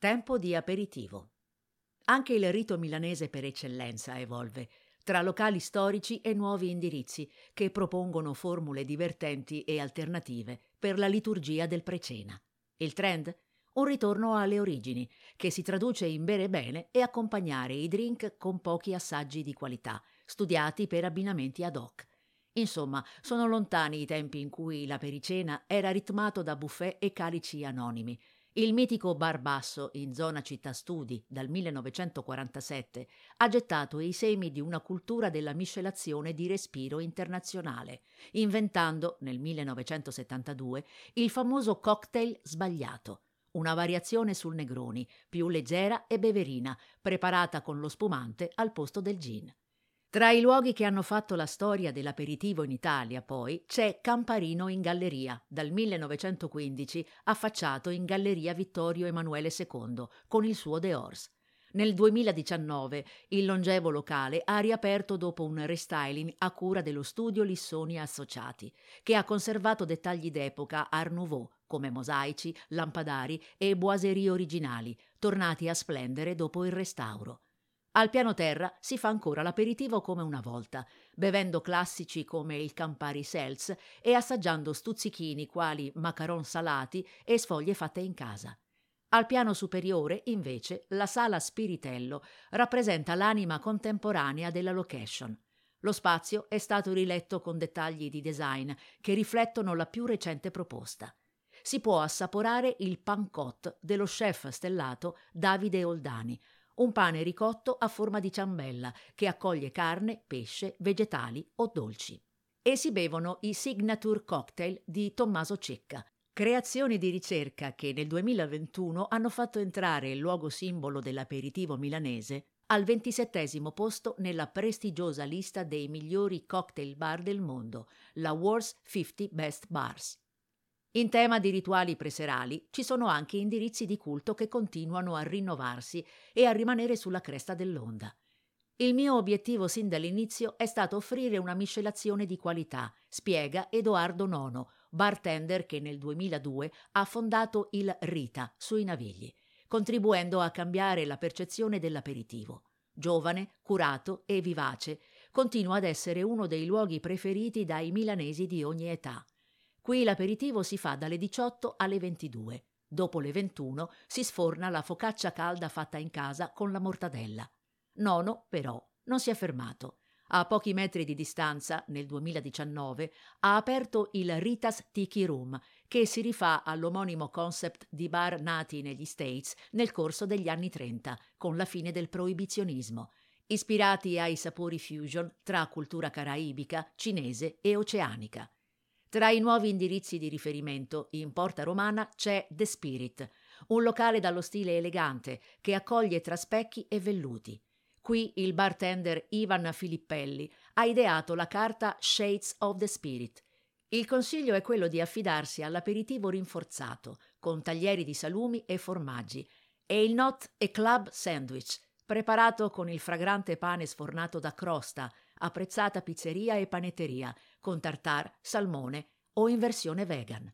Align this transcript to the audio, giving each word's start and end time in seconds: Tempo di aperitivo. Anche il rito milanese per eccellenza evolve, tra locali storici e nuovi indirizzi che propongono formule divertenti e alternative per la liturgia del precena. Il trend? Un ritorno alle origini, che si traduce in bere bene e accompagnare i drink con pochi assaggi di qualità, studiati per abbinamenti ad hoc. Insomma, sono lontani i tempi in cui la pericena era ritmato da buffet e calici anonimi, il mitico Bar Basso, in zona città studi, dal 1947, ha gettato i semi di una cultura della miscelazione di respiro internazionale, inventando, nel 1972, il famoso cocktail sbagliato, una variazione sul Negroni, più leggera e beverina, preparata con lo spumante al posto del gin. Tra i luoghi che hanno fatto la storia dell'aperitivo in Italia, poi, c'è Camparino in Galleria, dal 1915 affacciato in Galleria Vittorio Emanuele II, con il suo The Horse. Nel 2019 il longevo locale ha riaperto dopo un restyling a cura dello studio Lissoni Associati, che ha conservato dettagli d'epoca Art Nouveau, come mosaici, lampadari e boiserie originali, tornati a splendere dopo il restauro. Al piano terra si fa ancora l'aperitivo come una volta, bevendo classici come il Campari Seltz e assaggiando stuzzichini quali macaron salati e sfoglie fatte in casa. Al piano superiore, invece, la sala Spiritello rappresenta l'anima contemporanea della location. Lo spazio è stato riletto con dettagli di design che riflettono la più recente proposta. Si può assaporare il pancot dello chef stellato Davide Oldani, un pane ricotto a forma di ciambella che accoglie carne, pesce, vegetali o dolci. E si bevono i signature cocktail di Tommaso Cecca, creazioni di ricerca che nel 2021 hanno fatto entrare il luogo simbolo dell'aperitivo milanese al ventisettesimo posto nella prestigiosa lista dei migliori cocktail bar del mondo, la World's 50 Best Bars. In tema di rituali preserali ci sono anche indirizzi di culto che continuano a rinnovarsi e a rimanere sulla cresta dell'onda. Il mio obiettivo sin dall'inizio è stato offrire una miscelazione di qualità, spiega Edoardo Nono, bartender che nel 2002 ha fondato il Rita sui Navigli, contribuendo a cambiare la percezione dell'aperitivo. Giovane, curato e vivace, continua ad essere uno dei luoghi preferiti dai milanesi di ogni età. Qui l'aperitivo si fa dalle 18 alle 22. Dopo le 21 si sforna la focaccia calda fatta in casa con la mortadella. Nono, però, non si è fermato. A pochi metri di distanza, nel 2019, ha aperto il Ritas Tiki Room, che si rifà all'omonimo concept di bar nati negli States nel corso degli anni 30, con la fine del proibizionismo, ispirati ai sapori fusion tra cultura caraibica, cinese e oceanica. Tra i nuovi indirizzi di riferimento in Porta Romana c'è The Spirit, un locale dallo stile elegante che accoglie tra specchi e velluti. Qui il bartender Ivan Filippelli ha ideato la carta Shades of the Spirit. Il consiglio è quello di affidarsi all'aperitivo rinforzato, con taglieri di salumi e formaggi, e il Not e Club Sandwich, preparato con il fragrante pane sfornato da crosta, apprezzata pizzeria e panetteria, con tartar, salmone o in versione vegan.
Tempo 0.00 0.38
di 0.38 0.54
aperitivo. 0.54 1.28
Anche 2.04 2.32
il 2.32 2.50
rito 2.50 2.78
milanese 2.78 3.28
per 3.28 3.44
eccellenza 3.44 4.18
evolve, 4.18 4.66
tra 5.04 5.20
locali 5.20 5.60
storici 5.60 6.22
e 6.22 6.32
nuovi 6.32 6.70
indirizzi 6.70 7.30
che 7.52 7.70
propongono 7.70 8.32
formule 8.32 8.86
divertenti 8.86 9.62
e 9.62 9.78
alternative 9.78 10.58
per 10.78 10.98
la 10.98 11.06
liturgia 11.06 11.66
del 11.66 11.82
precena. 11.82 12.40
Il 12.78 12.94
trend? 12.94 13.36
Un 13.74 13.84
ritorno 13.84 14.38
alle 14.38 14.58
origini, 14.58 15.06
che 15.36 15.50
si 15.50 15.60
traduce 15.60 16.06
in 16.06 16.24
bere 16.24 16.48
bene 16.48 16.88
e 16.92 17.02
accompagnare 17.02 17.74
i 17.74 17.86
drink 17.86 18.38
con 18.38 18.62
pochi 18.62 18.94
assaggi 18.94 19.42
di 19.42 19.52
qualità, 19.52 20.02
studiati 20.24 20.86
per 20.86 21.04
abbinamenti 21.04 21.62
ad 21.62 21.76
hoc. 21.76 22.08
Insomma, 22.54 23.04
sono 23.20 23.46
lontani 23.46 24.00
i 24.00 24.06
tempi 24.06 24.40
in 24.40 24.48
cui 24.48 24.86
la 24.86 24.96
pericena 24.96 25.64
era 25.66 25.90
ritmato 25.90 26.42
da 26.42 26.56
buffet 26.56 26.96
e 26.98 27.12
calici 27.12 27.66
anonimi, 27.66 28.18
il 28.54 28.74
mitico 28.74 29.14
Bar 29.14 29.38
Basso, 29.40 29.90
in 29.92 30.12
zona 30.12 30.42
città 30.42 30.72
studi, 30.72 31.24
dal 31.28 31.48
1947, 31.48 33.06
ha 33.36 33.48
gettato 33.48 34.00
i 34.00 34.12
semi 34.12 34.50
di 34.50 34.60
una 34.60 34.80
cultura 34.80 35.30
della 35.30 35.52
miscelazione 35.52 36.34
di 36.34 36.48
respiro 36.48 36.98
internazionale, 36.98 38.02
inventando, 38.32 39.18
nel 39.20 39.38
1972, 39.38 40.84
il 41.14 41.30
famoso 41.30 41.78
cocktail 41.78 42.40
sbagliato, 42.42 43.22
una 43.52 43.74
variazione 43.74 44.34
sul 44.34 44.56
Negroni, 44.56 45.08
più 45.28 45.48
leggera 45.48 46.08
e 46.08 46.18
beverina, 46.18 46.76
preparata 47.00 47.62
con 47.62 47.78
lo 47.78 47.88
spumante 47.88 48.50
al 48.56 48.72
posto 48.72 49.00
del 49.00 49.18
gin. 49.18 49.54
Tra 50.10 50.32
i 50.32 50.40
luoghi 50.40 50.72
che 50.72 50.84
hanno 50.84 51.02
fatto 51.02 51.36
la 51.36 51.46
storia 51.46 51.92
dell'aperitivo 51.92 52.64
in 52.64 52.72
Italia, 52.72 53.22
poi, 53.22 53.62
c'è 53.64 54.00
Camparino 54.00 54.66
in 54.66 54.80
Galleria, 54.80 55.40
dal 55.46 55.70
1915 55.70 57.06
affacciato 57.24 57.90
in 57.90 58.06
Galleria 58.06 58.52
Vittorio 58.52 59.06
Emanuele 59.06 59.54
II, 59.56 60.04
con 60.26 60.44
il 60.44 60.56
suo 60.56 60.80
The 60.80 60.96
Horse. 60.96 61.30
Nel 61.74 61.94
2019 61.94 63.04
il 63.28 63.44
longevo 63.44 63.90
locale 63.90 64.42
ha 64.44 64.58
riaperto 64.58 65.16
dopo 65.16 65.44
un 65.44 65.64
restyling 65.64 66.34
a 66.38 66.50
cura 66.50 66.82
dello 66.82 67.04
studio 67.04 67.44
Lissoni 67.44 67.96
Associati, 67.96 68.74
che 69.04 69.14
ha 69.14 69.22
conservato 69.22 69.84
dettagli 69.84 70.32
d'epoca 70.32 70.90
Art 70.90 71.12
Nouveau, 71.12 71.48
come 71.68 71.88
mosaici, 71.88 72.52
lampadari 72.70 73.40
e 73.56 73.76
boiserie 73.76 74.28
originali, 74.28 74.98
tornati 75.20 75.68
a 75.68 75.74
splendere 75.74 76.34
dopo 76.34 76.64
il 76.64 76.72
restauro. 76.72 77.42
Al 77.92 78.08
piano 78.08 78.34
terra 78.34 78.72
si 78.78 78.96
fa 78.96 79.08
ancora 79.08 79.42
l'aperitivo 79.42 80.00
come 80.00 80.22
una 80.22 80.40
volta, 80.40 80.86
bevendo 81.12 81.60
classici 81.60 82.24
come 82.24 82.56
il 82.56 82.72
Campari 82.72 83.24
Seltz 83.24 83.74
e 84.00 84.14
assaggiando 84.14 84.72
stuzzichini 84.72 85.46
quali 85.46 85.90
macaron 85.96 86.44
salati 86.44 87.06
e 87.24 87.36
sfoglie 87.36 87.74
fatte 87.74 87.98
in 87.98 88.14
casa. 88.14 88.56
Al 89.08 89.26
piano 89.26 89.54
superiore, 89.54 90.22
invece, 90.26 90.84
la 90.90 91.06
sala 91.06 91.40
Spiritello 91.40 92.22
rappresenta 92.50 93.16
l'anima 93.16 93.58
contemporanea 93.58 94.50
della 94.50 94.70
location. 94.70 95.36
Lo 95.80 95.90
spazio 95.90 96.48
è 96.48 96.58
stato 96.58 96.92
riletto 96.92 97.40
con 97.40 97.58
dettagli 97.58 98.08
di 98.08 98.20
design 98.20 98.70
che 99.00 99.14
riflettono 99.14 99.74
la 99.74 99.86
più 99.86 100.06
recente 100.06 100.52
proposta. 100.52 101.12
Si 101.60 101.80
può 101.80 102.00
assaporare 102.00 102.76
il 102.80 103.00
pancot 103.00 103.78
dello 103.80 104.04
chef 104.04 104.48
stellato 104.48 105.18
Davide 105.32 105.82
Oldani, 105.82 106.40
un 106.80 106.92
pane 106.92 107.22
ricotto 107.22 107.76
a 107.78 107.88
forma 107.88 108.20
di 108.20 108.32
ciambella 108.32 108.92
che 109.14 109.26
accoglie 109.26 109.70
carne, 109.70 110.22
pesce, 110.26 110.76
vegetali 110.78 111.46
o 111.56 111.70
dolci. 111.72 112.20
E 112.62 112.76
si 112.76 112.92
bevono 112.92 113.38
i 113.42 113.54
signature 113.54 114.24
cocktail 114.24 114.80
di 114.84 115.14
Tommaso 115.14 115.56
Cecca, 115.56 116.04
creazioni 116.32 116.98
di 116.98 117.10
ricerca 117.10 117.74
che 117.74 117.92
nel 117.92 118.06
2021 118.06 119.06
hanno 119.08 119.28
fatto 119.28 119.58
entrare 119.58 120.10
il 120.10 120.18
luogo 120.18 120.48
simbolo 120.48 121.00
dell'aperitivo 121.00 121.76
milanese 121.76 122.44
al 122.66 122.84
ventisettesimo 122.84 123.72
posto 123.72 124.14
nella 124.18 124.46
prestigiosa 124.46 125.24
lista 125.24 125.64
dei 125.64 125.88
migliori 125.88 126.46
cocktail 126.46 126.96
bar 126.96 127.22
del 127.22 127.40
mondo, 127.40 127.88
la 128.14 128.32
World's 128.32 128.78
50 128.84 129.34
Best 129.34 129.66
Bars. 129.68 130.19
In 130.94 131.08
tema 131.08 131.38
di 131.38 131.50
rituali 131.50 131.94
preserali 131.94 132.66
ci 132.70 132.82
sono 132.82 133.06
anche 133.06 133.36
indirizzi 133.36 133.86
di 133.86 133.96
culto 133.96 134.34
che 134.34 134.48
continuano 134.48 135.14
a 135.14 135.22
rinnovarsi 135.22 136.04
e 136.32 136.46
a 136.46 136.50
rimanere 136.50 136.96
sulla 136.96 137.20
cresta 137.20 137.54
dell'onda. 137.54 138.12
Il 138.74 138.94
mio 138.94 139.14
obiettivo 139.14 139.68
sin 139.68 139.88
dall'inizio 139.88 140.58
è 140.58 140.66
stato 140.66 140.96
offrire 140.96 141.38
una 141.38 141.54
miscelazione 141.54 142.26
di 142.26 142.36
qualità, 142.36 142.92
spiega 143.08 143.70
Edoardo 143.70 144.26
Nono, 144.26 144.72
bartender 144.88 145.64
che 145.64 145.78
nel 145.78 145.96
2002 145.96 146.72
ha 146.92 147.04
fondato 147.04 147.68
il 147.72 147.96
Rita 148.00 148.52
sui 148.56 148.82
Navigli, 148.82 149.32
contribuendo 149.68 150.40
a 150.40 150.50
cambiare 150.50 151.04
la 151.04 151.18
percezione 151.18 151.78
dell'aperitivo. 151.78 152.64
Giovane, 152.92 153.58
curato 153.62 154.24
e 154.26 154.40
vivace, 154.40 154.98
continua 155.30 155.76
ad 155.76 155.84
essere 155.84 156.22
uno 156.22 156.48
dei 156.48 156.66
luoghi 156.66 156.98
preferiti 156.98 157.64
dai 157.64 157.92
milanesi 157.92 158.48
di 158.48 158.64
ogni 158.64 158.88
età. 158.88 159.24
Qui 159.80 160.04
l'aperitivo 160.04 160.62
si 160.62 160.76
fa 160.76 160.96
dalle 160.96 161.16
18 161.16 161.74
alle 161.78 161.98
22. 161.98 162.64
Dopo 162.86 163.20
le 163.20 163.32
21 163.32 163.90
si 164.06 164.22
sforna 164.22 164.68
la 164.68 164.82
focaccia 164.82 165.32
calda 165.32 165.68
fatta 165.68 165.96
in 165.96 166.10
casa 166.10 166.52
con 166.52 166.70
la 166.70 166.80
mortadella. 166.80 167.50
Nono, 167.94 168.46
però, 168.48 168.84
non 169.04 169.20
si 169.20 169.30
è 169.30 169.34
fermato. 169.34 169.98
A 170.32 170.44
pochi 170.44 170.74
metri 170.74 171.04
di 171.04 171.14
distanza, 171.14 171.82
nel 171.88 172.06
2019, 172.06 173.12
ha 173.40 173.56
aperto 173.56 174.10
il 174.12 174.38
Ritas 174.40 174.88
Tiki 174.92 175.24
Room, 175.24 175.58
che 175.88 176.06
si 176.06 176.20
rifà 176.20 176.62
all'omonimo 176.62 177.30
concept 177.30 177.88
di 177.90 178.08
bar 178.08 178.40
nati 178.40 178.82
negli 178.82 179.04
States 179.04 179.54
nel 179.72 179.90
corso 179.90 180.26
degli 180.26 180.48
anni 180.48 180.68
30, 180.68 181.18
con 181.36 181.56
la 181.56 181.64
fine 181.64 181.90
del 181.90 182.08
proibizionismo, 182.08 183.10
ispirati 183.46 184.18
ai 184.20 184.36
sapori 184.36 184.78
fusion 184.78 185.32
tra 185.42 185.66
cultura 185.66 186.10
caraibica, 186.10 186.92
cinese 186.94 187.58
e 187.60 187.74
oceanica. 187.74 188.48
Tra 189.10 189.30
i 189.30 189.40
nuovi 189.40 189.70
indirizzi 189.70 190.18
di 190.18 190.28
riferimento 190.28 191.08
in 191.10 191.32
Porta 191.32 191.64
Romana 191.64 192.08
c'è 192.14 192.46
The 192.48 192.64
Spirit, 192.64 193.28
un 193.70 193.82
locale 193.82 194.20
dallo 194.20 194.40
stile 194.40 194.76
elegante 194.76 195.40
che 195.60 195.74
accoglie 195.74 196.20
tra 196.20 196.36
specchi 196.36 196.86
e 196.86 197.00
velluti. 197.00 197.60
Qui 198.00 198.34
il 198.36 198.52
bartender 198.52 199.26
Ivan 199.30 199.68
Filippelli 199.72 200.48
ha 200.74 200.84
ideato 200.84 201.34
la 201.34 201.48
carta 201.48 201.96
Shades 201.98 202.54
of 202.58 202.76
the 202.76 202.86
Spirit. 202.86 203.42
Il 203.88 204.06
consiglio 204.06 204.54
è 204.54 204.62
quello 204.62 204.86
di 204.86 205.00
affidarsi 205.00 205.64
all'aperitivo 205.64 206.28
rinforzato, 206.28 207.18
con 207.40 207.62
taglieri 207.62 208.04
di 208.04 208.14
salumi 208.14 208.62
e 208.64 208.78
formaggi, 208.78 209.44
e 209.86 210.04
il 210.04 210.14
Not 210.14 210.52
e 210.56 210.70
Club 210.70 211.10
Sandwich, 211.10 211.80
preparato 212.06 212.70
con 212.70 212.88
il 212.88 213.00
fragrante 213.00 213.56
pane 213.56 213.86
sfornato 213.86 214.38
da 214.38 214.54
crosta, 214.54 215.12
apprezzata 215.40 216.00
pizzeria 216.00 216.56
e 216.56 216.66
panetteria, 216.66 217.34
con 217.60 217.80
tartar, 217.80 218.30
salmone 218.40 219.08
o 219.34 219.48
in 219.48 219.58
versione 219.58 220.04
vegan. 220.06 220.52